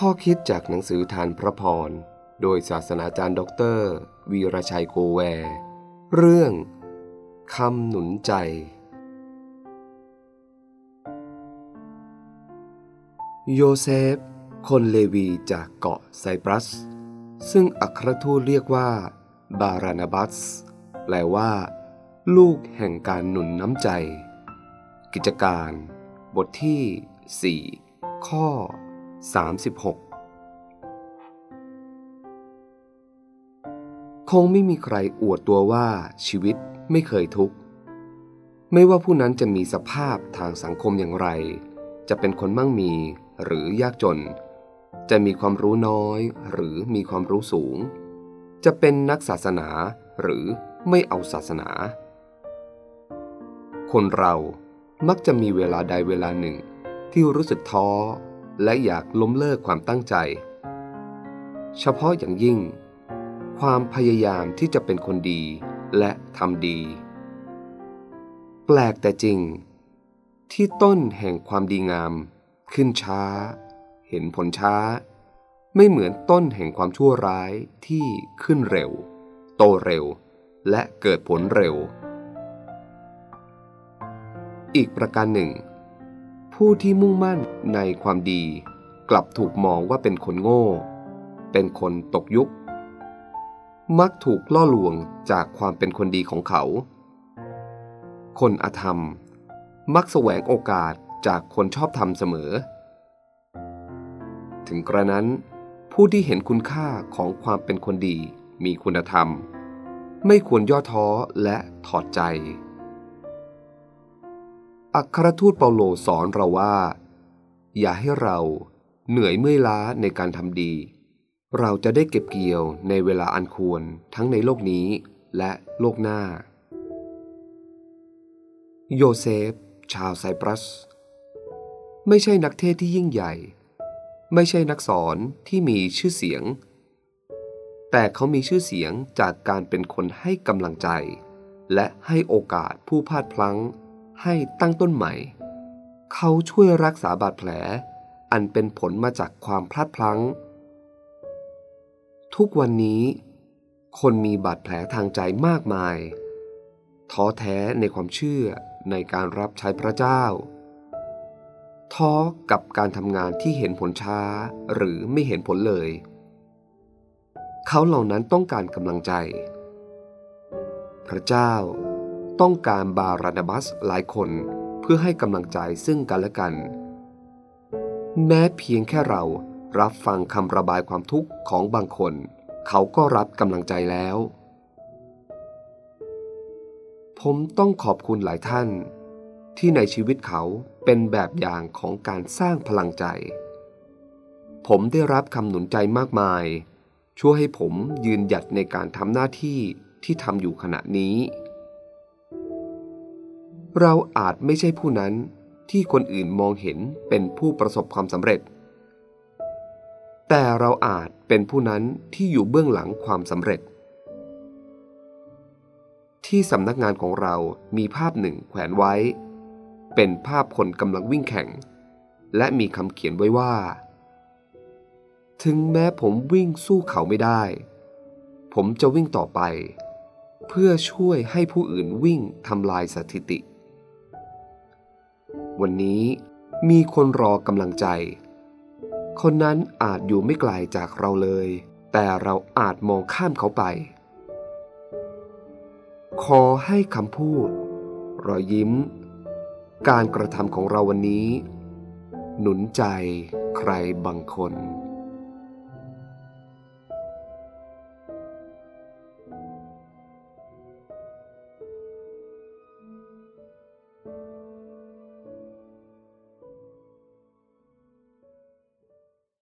[0.00, 1.90] ข้อคิดจากหนังสือธารพระพร
[2.42, 3.90] โดยศาสนาจารย์ด็อกเตอร์
[4.32, 5.20] วีรชัยโกแวร์
[6.16, 6.52] เรื่อง
[7.54, 8.32] คำหนุนใจ
[13.54, 14.16] โยเซฟ
[14.68, 16.66] คนเลวีจากเกาะไซปรัส
[17.50, 18.90] ซึ่งอัครทูตเรียกว่า
[19.60, 20.36] บารนาบัส
[21.04, 21.52] แปลว่า
[22.36, 23.88] ลูกแห่งการหนุนน้ำใจ
[25.14, 25.72] กิจการ
[26.36, 27.60] บทที่
[27.92, 28.48] 4 ข้อ
[29.34, 29.90] 36
[34.30, 35.86] คงไม่มีใครอวดตัวว่า
[36.26, 36.56] ชีวิต
[36.90, 37.54] ไม่เคยทุกข์
[38.72, 41.28] ไม่ว่าผู้นั้นจะมีสภาพทางสังคมอย่างไร
[42.08, 42.92] จะเป็นคนมั่งมี
[43.44, 44.18] หรือยากจน
[45.10, 47.76] จะมีความรู้น้อยหรือมีความรู้สูง
[48.64, 49.68] จะเป็นนักศาสนา
[50.20, 50.44] หรือ
[50.90, 51.68] ไม่เอาศาสนา
[53.92, 54.34] คนเรา
[55.08, 56.56] มักจะมีเวลาใดเวลาหนึ่ง
[57.12, 57.88] ที่รู้สึกท้อ
[58.62, 60.14] และอยากล้มเลิกความตั้งใจ
[61.78, 62.58] เฉพาะอย่างยิ่ง
[63.58, 65.42] ความพยายามที่จะเป็นคนดี
[65.98, 66.78] และทำดี
[68.66, 69.38] แปลกแต่จริง
[70.52, 72.12] ที่ต้นแห่งความดีงาม
[72.72, 73.22] ขึ้นช้า
[74.08, 74.76] เห็นผลช้า
[75.76, 77.52] ไม่เหมือนต้นแห่งความชั่วร้าย
[77.86, 78.06] ที่
[78.42, 78.90] ขึ้นเร็ว
[79.56, 80.04] โตเร็ว
[80.70, 81.74] และเกิดผลเร็ว
[84.76, 85.50] อีกประการหนึ่ง
[86.60, 87.38] ผู้ที่มุ่งมั่น
[87.74, 88.42] ในความดี
[89.10, 90.64] กลับถูกมองว่าเป็นคนโง่
[91.52, 92.48] เป็นคนตกยุค
[93.98, 94.94] มักถูกล่อลวง
[95.30, 96.62] จากความเป็นคนดีของเขา
[98.40, 98.98] คนอธรรม
[99.94, 100.94] มักแสวงโอกาส
[101.26, 102.50] จากคนชอบธรรมเสมอ
[104.68, 105.26] ถึงกระนั้น
[105.92, 108.16] ผู้ที่เห็นคุณค่าของความเป็นคนดี
[108.64, 109.28] มีคุณธรรม
[110.26, 111.06] ไม่ควรย่อท้อ
[111.42, 112.22] และถอดใจ
[114.98, 116.74] อัครทูตเปาโลสอนเราว่า
[117.78, 118.38] อย่าให้เรา
[119.10, 120.72] เหนื่อยเมื่อยล้าในการทำดี
[121.58, 123.82] เราจะได้เก็บเกี่ยวในเวลาอันควร
[124.14, 124.86] ทั้งในโลกนี้
[125.36, 126.20] และโลกหน้า
[128.96, 129.52] โยเซฟ
[129.92, 130.62] ชาวไซปรัส
[132.08, 133.32] ไม่ใช่นักเทศที่ยิ่งใหญ่
[134.34, 135.16] ไม่ใช่นักสอน
[135.48, 136.42] ที่มีชื่อเสียง
[137.90, 140.88] แต่เขามีชื่อเสียงจากการเป็นคนให้กำลังใจ
[141.74, 143.58] และให้โอกาสผู้พลาดพลั้ง
[144.22, 145.12] ให้ตั้งต้นใหม่
[146.14, 147.50] เขาช่วยรักษาบาดแผล
[148.32, 150.20] อันเป็นผลมาจากความพลาดพลั้ง
[152.34, 153.02] ทุกวันนี้
[154.00, 155.96] คนมีบาดแผลทางใจมากมาย
[157.12, 158.44] ท้อแท้ในความเชื่อ
[158.90, 160.22] ในการรับใช้พระเจ้า
[161.94, 162.12] ท้อ
[162.50, 164.20] กับการทำงานที่เห็นผลช้า
[164.74, 165.88] หรือไม่เห็นผลเลย
[167.66, 169.12] เขาเหล่านั้นต้องการกำลังใจ
[171.08, 171.52] พระเจ้า
[172.42, 174.30] ต้องการบารานาบัสหลายคน
[174.80, 176.52] เพื่อให้กำลังใจซึ่งกันและกัน
[178.26, 179.22] แม้เพียงแค่เรา
[179.80, 182.14] รับฟังคำระบายความทุกข์ของบางคน
[182.68, 184.16] เขาก็รับกำลังใจแล้ว
[187.20, 188.68] ผมต้องขอบคุณหลายท่าน
[189.58, 190.42] ที่ในชีวิตเขา
[190.84, 193.04] เป็นแบบอย่างของการสร้างพลังใจ
[194.66, 196.44] ผมได้รับคำหนุนใจมากมาย
[197.20, 197.72] ช่วยให้ผม
[198.06, 199.60] ยืนหยัดในการทำหน้าที่
[200.04, 201.16] ที่ทำอยู่ขณะนี้
[203.82, 205.12] เราอาจไม่ใช่ผู้นั้น
[205.70, 206.78] ที่คนอื่นมองเห็น
[207.08, 208.40] เป็นผู้ประสบความสำเร็จ
[210.28, 211.82] แต่เราอาจเป็นผู้นั้น
[212.14, 213.60] ที่อยู่เบื้องหลังความสำเร็จ
[216.26, 217.34] ที่สำนักงานของเรา
[217.76, 218.94] มีภาพหนึ่งแขวนไว้
[219.94, 221.48] เป็นภาพคนกำลังวิ่งแข่ง
[222.36, 223.54] และมีคำเขียนไว้ว่า
[225.42, 227.42] ถึงแม้ผมวิ่งสู้เขาไม่ได้
[228.54, 229.40] ผมจะวิ่งต่อไป
[230.48, 233.40] เพื่อช่วยให้ผู้อื่นวิ่งทำลายสถิติ
[235.62, 236.02] วันนี้
[236.68, 237.86] มีคนรอกำลังใจ
[239.20, 241.48] คนนั้นอาจอยู่ไม่ไกลจากเราเลย
[241.92, 243.62] แต่เราอาจมองข้ามเขาไป
[246.24, 247.48] ขอให้คำพูด
[248.26, 248.72] รอยยิ้ม
[249.88, 251.26] การกระทำของเราวันนี้
[252.40, 252.82] หนุนใจ
[253.56, 253.70] ใคร
[254.06, 254.52] บางคน